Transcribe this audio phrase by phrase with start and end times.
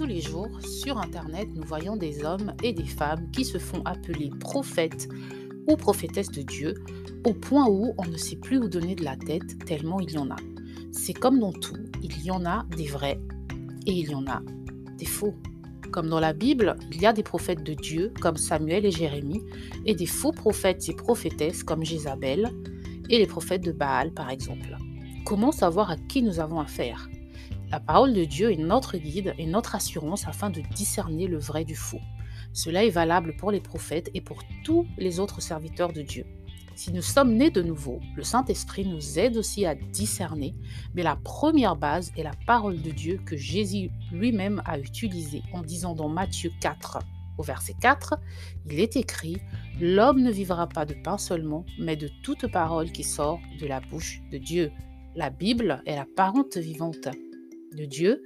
[0.00, 3.82] tous les jours, sur Internet, nous voyons des hommes et des femmes qui se font
[3.84, 5.10] appeler prophètes
[5.68, 6.72] ou prophétesses de Dieu,
[7.26, 10.16] au point où on ne sait plus où donner de la tête tellement il y
[10.16, 10.36] en a.
[10.90, 13.20] C'est comme dans tout, il y en a des vrais
[13.84, 14.40] et il y en a
[14.96, 15.34] des faux.
[15.92, 19.42] Comme dans la Bible, il y a des prophètes de Dieu comme Samuel et Jérémie,
[19.84, 22.48] et des faux prophètes et prophétesses comme Jézabel
[23.10, 24.78] et les prophètes de Baal par exemple.
[25.26, 27.06] Comment savoir à qui nous avons affaire?
[27.70, 31.64] La parole de Dieu est notre guide et notre assurance afin de discerner le vrai
[31.64, 32.00] du faux.
[32.52, 36.24] Cela est valable pour les prophètes et pour tous les autres serviteurs de Dieu.
[36.74, 40.56] Si nous sommes nés de nouveau, le Saint-Esprit nous aide aussi à discerner,
[40.94, 45.62] mais la première base est la parole de Dieu que Jésus lui-même a utilisée en
[45.62, 46.98] disant dans Matthieu 4,
[47.38, 48.18] au verset 4,
[48.66, 49.36] il est écrit,
[49.80, 53.80] L'homme ne vivra pas de pain seulement, mais de toute parole qui sort de la
[53.80, 54.72] bouche de Dieu.
[55.14, 57.08] La Bible est la parente vivante
[57.74, 58.22] de Dieu.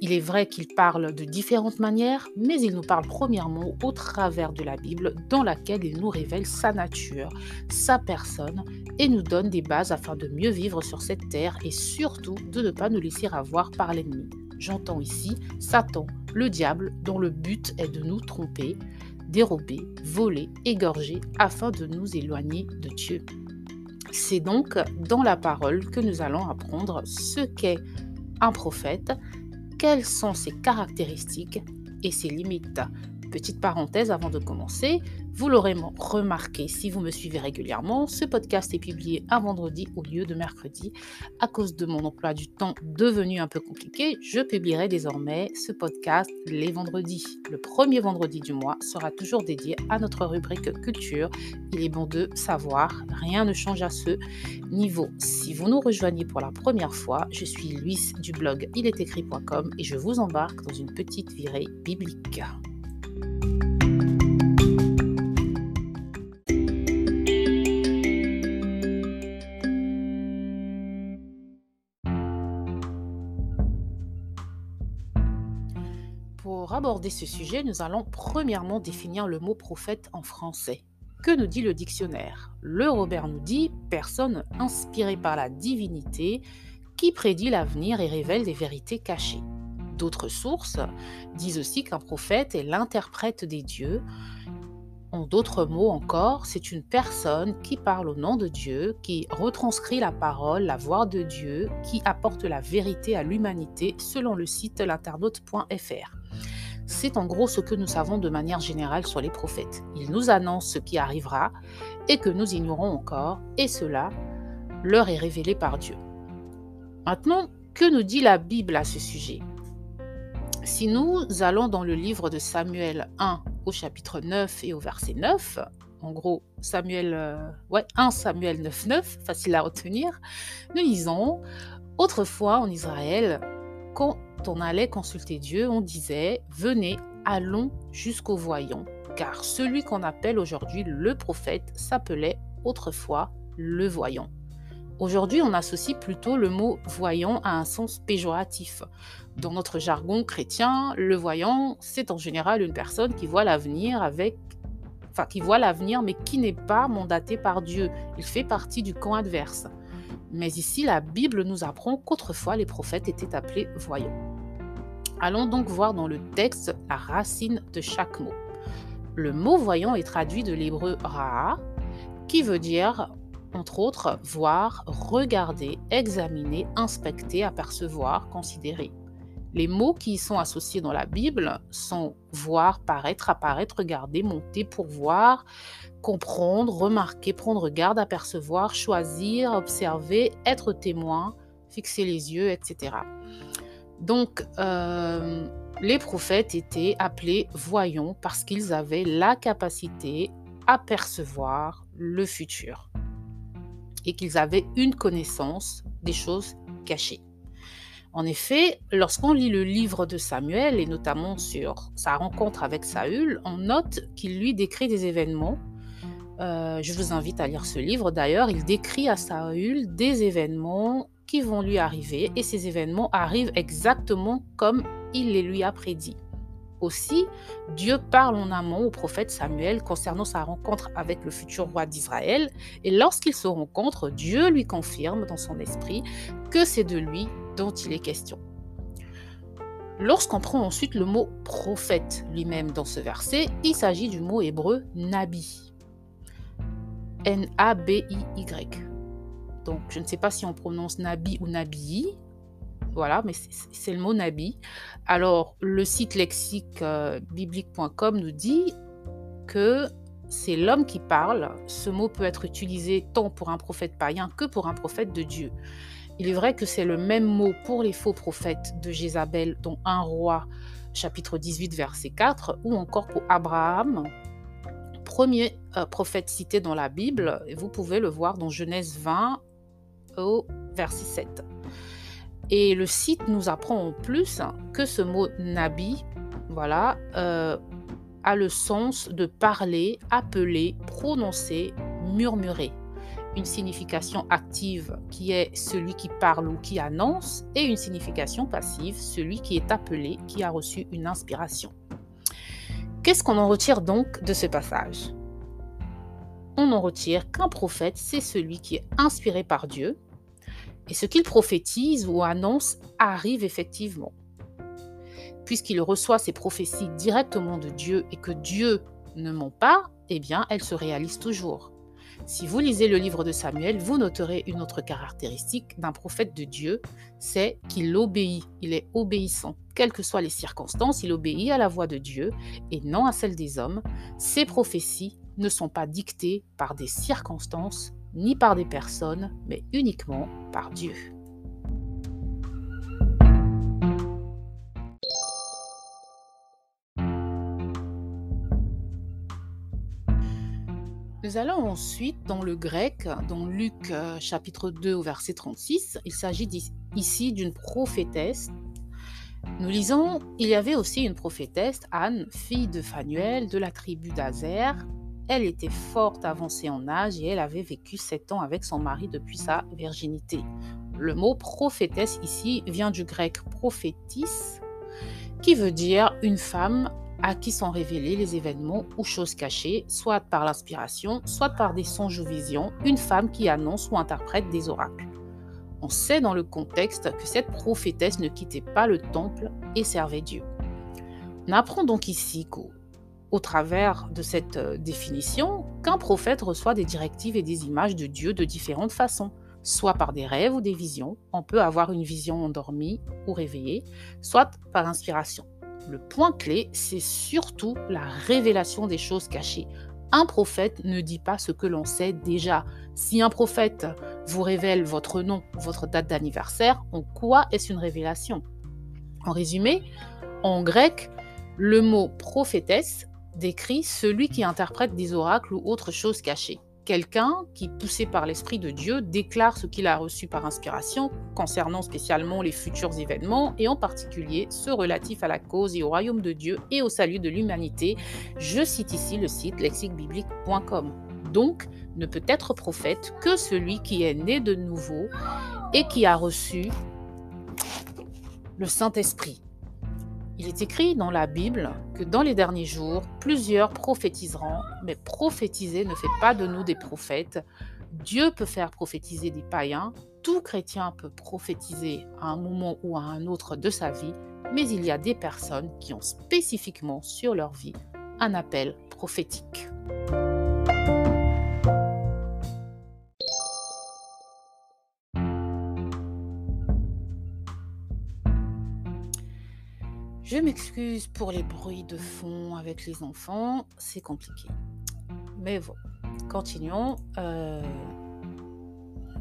[0.00, 4.52] Il est vrai qu'il parle de différentes manières, mais il nous parle premièrement au travers
[4.52, 7.28] de la Bible dans laquelle il nous révèle sa nature,
[7.68, 8.64] sa personne
[8.98, 12.62] et nous donne des bases afin de mieux vivre sur cette terre et surtout de
[12.62, 14.28] ne pas nous laisser avoir par l'ennemi.
[14.58, 18.76] J'entends ici Satan, le diable, dont le but est de nous tromper,
[19.28, 23.24] dérober, voler, égorger afin de nous éloigner de Dieu.
[24.12, 27.78] C'est donc dans la parole que nous allons apprendre ce qu'est
[28.42, 29.12] un prophète,
[29.78, 31.62] quelles sont ses caractéristiques
[32.02, 32.80] et ses limites?
[33.32, 35.00] Petite parenthèse avant de commencer,
[35.32, 40.02] vous l'aurez remarqué si vous me suivez régulièrement, ce podcast est publié un vendredi au
[40.02, 40.92] lieu de mercredi.
[41.40, 45.72] À cause de mon emploi du temps devenu un peu compliqué, je publierai désormais ce
[45.72, 47.24] podcast les vendredis.
[47.50, 51.30] Le premier vendredi du mois sera toujours dédié à notre rubrique culture.
[51.72, 54.18] Il est bon de savoir, rien ne change à ce
[54.70, 55.08] niveau.
[55.16, 59.84] Si vous nous rejoignez pour la première fois, je suis Luis du blog ilestécrit.com et
[59.84, 62.42] je vous embarque dans une petite virée biblique.
[76.72, 80.80] Pour aborder ce sujet, nous allons premièrement définir le mot prophète en français.
[81.22, 82.50] Que nous dit le dictionnaire?
[82.62, 86.40] Le Robert nous dit personne inspirée par la divinité
[86.96, 89.42] qui prédit l'avenir et révèle des vérités cachées.
[89.98, 90.78] D'autres sources
[91.36, 94.00] disent aussi qu'un prophète est l'interprète des dieux.
[95.10, 100.00] En d'autres mots encore, c'est une personne qui parle au nom de Dieu, qui retranscrit
[100.00, 104.80] la parole, la voix de Dieu, qui apporte la vérité à l'humanité selon le site
[104.80, 106.21] l'internaute.fr.
[106.86, 109.82] C'est en gros ce que nous savons de manière générale sur les prophètes.
[109.96, 111.52] Ils nous annoncent ce qui arrivera
[112.08, 114.10] et que nous ignorons encore, et cela
[114.82, 115.94] leur est révélé par Dieu.
[117.06, 119.40] Maintenant, que nous dit la Bible à ce sujet?
[120.64, 125.14] Si nous allons dans le livre de Samuel 1 au chapitre 9 et au verset
[125.14, 125.58] 9,
[126.02, 130.20] en gros Samuel euh, ouais, 1 Samuel 9 9, facile à retenir,
[130.74, 131.40] nous lisons
[131.98, 133.40] Autrefois en Israël,
[133.94, 134.16] quand
[134.46, 138.84] on allait consulter Dieu, on disait, venez, allons jusqu'au voyant,
[139.16, 144.28] car celui qu'on appelle aujourd'hui le prophète s'appelait autrefois le voyant.
[144.98, 148.82] Aujourd'hui, on associe plutôt le mot voyant à un sens péjoratif.
[149.36, 154.36] Dans notre jargon chrétien, le voyant, c'est en général une personne qui voit l'avenir avec
[155.10, 157.90] enfin qui voit l'avenir mais qui n'est pas mandaté par Dieu.
[158.16, 159.66] Il fait partie du camp adverse.
[160.30, 164.36] Mais ici, la Bible nous apprend qu'autrefois les prophètes étaient appelés voyants.
[165.20, 168.34] Allons donc voir dans le texte la racine de chaque mot.
[169.14, 171.58] Le mot voyant est traduit de l'hébreu ra'a,
[172.28, 173.10] qui veut dire,
[173.52, 178.90] entre autres, voir, regarder, examiner, inspecter, apercevoir, considérer.
[179.54, 184.64] Les mots qui y sont associés dans la Bible sont voir, paraître, apparaître, regarder, monter,
[184.64, 185.44] pourvoir,
[186.00, 191.34] comprendre, remarquer, prendre garde, apercevoir, choisir, observer, être témoin,
[191.68, 192.96] fixer les yeux, etc.
[194.00, 195.46] Donc, euh,
[195.80, 200.30] les prophètes étaient appelés voyants parce qu'ils avaient la capacité
[200.66, 202.90] à percevoir le futur
[204.04, 207.20] et qu'ils avaient une connaissance des choses cachées.
[208.14, 213.40] En effet, lorsqu'on lit le livre de Samuel, et notamment sur sa rencontre avec Saül,
[213.44, 215.58] on note qu'il lui décrit des événements.
[216.40, 218.50] Euh, je vous invite à lire ce livre d'ailleurs.
[218.50, 224.44] Il décrit à Saül des événements qui vont lui arriver et ces événements arrivent exactement
[224.56, 224.82] comme
[225.14, 226.16] il les lui a prédits.
[226.82, 227.26] Aussi,
[227.76, 232.50] Dieu parle en amont au prophète Samuel concernant sa rencontre avec le futur roi d'Israël,
[232.82, 236.02] et lorsqu'ils se rencontrent, Dieu lui confirme dans son esprit
[236.50, 238.38] que c'est de lui dont il est question.
[239.98, 244.84] Lorsqu'on prend ensuite le mot prophète lui-même dans ce verset, il s'agit du mot hébreu
[244.94, 245.72] nabi.
[247.24, 248.68] N-A-B-I-Y.
[249.64, 252.06] Donc, je ne sais pas si on prononce nabi ou nabi.
[252.94, 254.58] Voilà, mais c'est le mot nabi.
[255.06, 258.74] Alors, le site lexique euh, biblique.com nous dit
[259.46, 259.86] que
[260.28, 261.54] c'est l'homme qui parle.
[261.66, 265.22] Ce mot peut être utilisé tant pour un prophète païen que pour un prophète de
[265.22, 265.52] Dieu.
[266.18, 269.78] Il est vrai que c'est le même mot pour les faux prophètes de Jézabel, dont
[269.84, 270.46] un roi,
[270.92, 274.04] chapitre 18, verset 4, ou encore pour Abraham,
[275.04, 277.42] premier euh, prophète cité dans la Bible.
[277.46, 279.40] Et vous pouvez le voir dans Genèse 20
[280.16, 281.44] au verset 7.
[282.50, 284.40] Et le site nous apprend en plus
[284.72, 286.04] que ce mot nabi,
[286.48, 287.56] voilà, euh,
[288.24, 291.72] a le sens de parler, appeler, prononcer,
[292.14, 292.72] murmurer.
[293.36, 298.94] Une signification active qui est celui qui parle ou qui annonce et une signification passive,
[298.96, 301.72] celui qui est appelé, qui a reçu une inspiration.
[303.02, 305.12] Qu'est-ce qu'on en retire donc de ce passage?
[306.56, 309.98] On en retire qu'un prophète, c'est celui qui est inspiré par Dieu
[310.88, 314.12] et ce qu'il prophétise ou annonce arrive effectivement
[315.44, 318.82] puisqu'il reçoit ses prophéties directement de Dieu et que Dieu
[319.16, 321.71] ne ment pas, eh bien, elles se réalisent toujours.
[322.24, 326.44] Si vous lisez le livre de Samuel, vous noterez une autre caractéristique d'un prophète de
[326.44, 326.80] Dieu,
[327.18, 329.56] c'est qu'il obéit, il est obéissant.
[329.74, 332.30] Quelles que soient les circonstances, il obéit à la voix de Dieu
[332.70, 333.82] et non à celle des hommes.
[334.18, 340.28] Ses prophéties ne sont pas dictées par des circonstances ni par des personnes, mais uniquement
[340.52, 340.92] par Dieu.
[351.24, 356.00] Nous allons ensuite dans le grec, dans Luc euh, chapitre 2 au verset 36.
[356.04, 356.48] Il s'agit
[356.96, 358.50] ici d'une prophétesse.
[359.60, 364.08] Nous lisons, il y avait aussi une prophétesse, Anne, fille de Phanuel, de la tribu
[364.08, 364.74] d'Azer.
[365.28, 369.06] Elle était fort avancée en âge et elle avait vécu sept ans avec son mari
[369.06, 370.40] depuis sa virginité.
[370.98, 374.58] Le mot prophétesse ici vient du grec prophétis,
[375.40, 376.90] qui veut dire une femme
[377.22, 381.84] à qui sont révélés les événements ou choses cachées, soit par l'inspiration, soit par des
[381.84, 385.06] songes ou visions, une femme qui annonce ou interprète des oracles.
[385.80, 390.20] On sait dans le contexte que cette prophétesse ne quittait pas le temple et servait
[390.20, 390.42] Dieu.
[391.48, 392.70] On apprend donc ici qu'au
[393.32, 398.06] au travers de cette euh, définition qu'un prophète reçoit des directives et des images de
[398.06, 402.02] Dieu de différentes façons, soit par des rêves ou des visions, on peut avoir une
[402.02, 403.84] vision endormie ou réveillée,
[404.20, 405.46] soit par inspiration.
[405.88, 409.66] Le point clé, c'est surtout la révélation des choses cachées.
[410.12, 412.64] Un prophète ne dit pas ce que l'on sait déjà.
[412.94, 413.86] Si un prophète
[414.26, 418.42] vous révèle votre nom, votre date d'anniversaire, en quoi est-ce une révélation?
[419.24, 419.82] En résumé,
[420.42, 421.10] en grec,
[421.56, 423.06] le mot prophétesse
[423.36, 426.60] décrit celui qui interprète des oracles ou autres choses cachées.
[426.84, 431.80] Quelqu'un qui, poussé par l'Esprit de Dieu, déclare ce qu'il a reçu par inspiration concernant
[431.80, 436.20] spécialement les futurs événements et en particulier ceux relatifs à la cause et au royaume
[436.20, 437.96] de Dieu et au salut de l'humanité.
[438.36, 440.92] Je cite ici le site lexiquebiblique.com.
[441.32, 445.06] Donc, ne peut être prophète que celui qui est né de nouveau
[445.72, 446.68] et qui a reçu
[448.58, 449.40] le Saint-Esprit.
[450.38, 455.84] Il est écrit dans la Bible que dans les derniers jours, plusieurs prophétiseront, mais prophétiser
[455.84, 457.44] ne fait pas de nous des prophètes.
[457.92, 463.02] Dieu peut faire prophétiser des païens, tout chrétien peut prophétiser à un moment ou à
[463.02, 464.14] un autre de sa vie,
[464.54, 467.74] mais il y a des personnes qui ont spécifiquement sur leur vie
[468.20, 469.68] un appel prophétique.
[480.52, 484.50] M'excuse pour les bruits de fond avec les enfants, c'est compliqué.
[485.38, 485.72] Mais bon,
[486.28, 486.96] continuons.
[487.16, 487.62] Euh,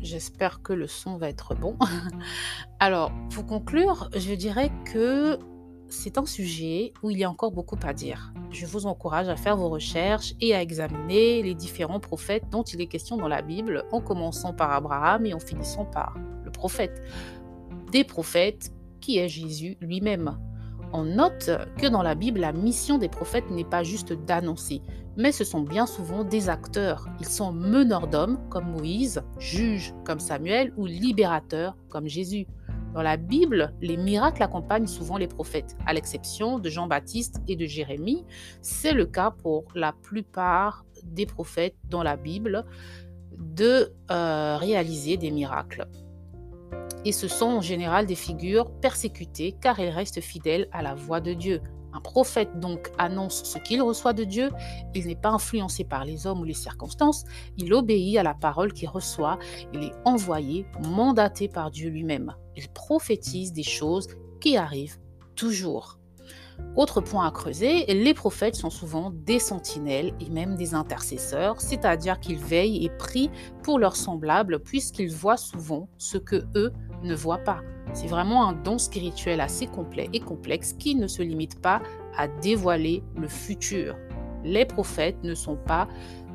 [0.02, 1.78] j'espère que le son va être bon.
[2.82, 5.40] Alors, pour conclure, je dirais que
[5.88, 8.34] c'est un sujet où il y a encore beaucoup à dire.
[8.50, 12.82] Je vous encourage à faire vos recherches et à examiner les différents prophètes dont il
[12.82, 17.02] est question dans la Bible, en commençant par Abraham et en finissant par le prophète.
[17.94, 20.38] Des prophètes qui est Jésus lui-même.
[20.94, 24.82] On note que dans la Bible, la mission des prophètes n'est pas juste d'annoncer,
[25.16, 27.08] mais ce sont bien souvent des acteurs.
[27.22, 32.46] Ils sont meneurs d'hommes comme Moïse, juges comme Samuel ou libérateurs comme Jésus.
[32.94, 37.66] Dans la Bible, les miracles accompagnent souvent les prophètes, à l'exception de Jean-Baptiste et de
[37.66, 38.26] Jérémie.
[38.62, 42.66] C'est le cas pour la plupart des prophètes dans la Bible
[43.38, 45.88] de euh, réaliser des miracles.
[47.05, 51.20] Et ce sont en général des figures persécutées car elles restent fidèles à la voix
[51.20, 51.62] de Dieu.
[51.93, 54.50] Un prophète donc annonce ce qu'il reçoit de Dieu,
[54.96, 57.25] il n'est pas influencé par les hommes ou les circonstances,
[57.58, 59.38] il obéit à la parole qu'il reçoit,
[59.74, 62.34] il est envoyé, mandaté par Dieu lui-même.
[62.55, 64.08] Il prophétise des choses
[64.39, 65.00] qui arrivent
[65.36, 65.98] toujours.
[66.75, 72.20] Autre point à creuser, les prophètes sont souvent des sentinelles et même des intercesseurs, c'est-à-dire
[72.20, 73.31] qu'ils veillent et prient
[73.63, 76.72] pour leurs semblables puisqu'ils voient souvent ce que eux
[77.03, 77.62] ne voient pas.
[77.93, 81.81] C'est vraiment un don spirituel assez complet et complexe qui ne se limite pas
[82.17, 83.98] à dévoiler le futur.
[84.43, 85.88] Les prophètes ne sont pas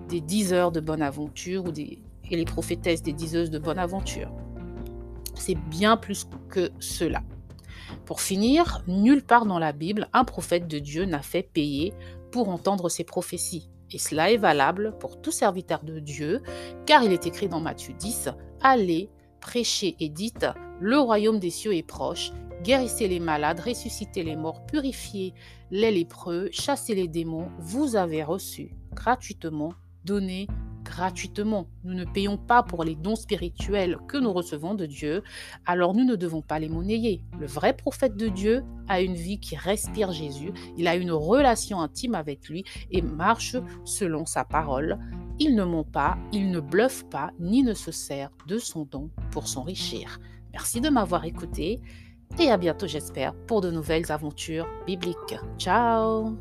[0.09, 4.31] des diseurs de bonne aventure ou des, et les prophétesses des diseuses de bonne aventure.
[5.35, 7.23] C'est bien plus que cela.
[8.05, 11.93] Pour finir, nulle part dans la Bible, un prophète de Dieu n'a fait payer
[12.31, 13.69] pour entendre ses prophéties.
[13.93, 16.43] Et cela est valable pour tout serviteur de Dieu,
[16.87, 18.31] car il est écrit dans Matthieu 10,
[18.61, 19.09] Allez,
[19.41, 20.47] prêchez et dites,
[20.81, 25.35] le royaume des cieux est proche, guérissez les malades, ressuscitez les morts, purifiez
[25.71, 29.73] les lépreux, chassez les démons, vous avez reçu gratuitement,
[30.05, 30.47] donné
[30.87, 31.67] gratuitement.
[31.85, 35.23] Nous ne payons pas pour les dons spirituels que nous recevons de Dieu,
[35.67, 37.23] alors nous ne devons pas les monnayer.
[37.39, 41.81] Le vrai prophète de Dieu a une vie qui respire Jésus, il a une relation
[41.81, 44.99] intime avec lui et marche selon sa parole.
[45.39, 49.11] Il ne ment pas, il ne bluffe pas, ni ne se sert de son don
[49.31, 50.19] pour s'enrichir.
[50.53, 51.81] Merci de m'avoir écouté
[52.39, 55.37] et à bientôt j'espère pour de nouvelles aventures bibliques.
[55.59, 56.37] Ciao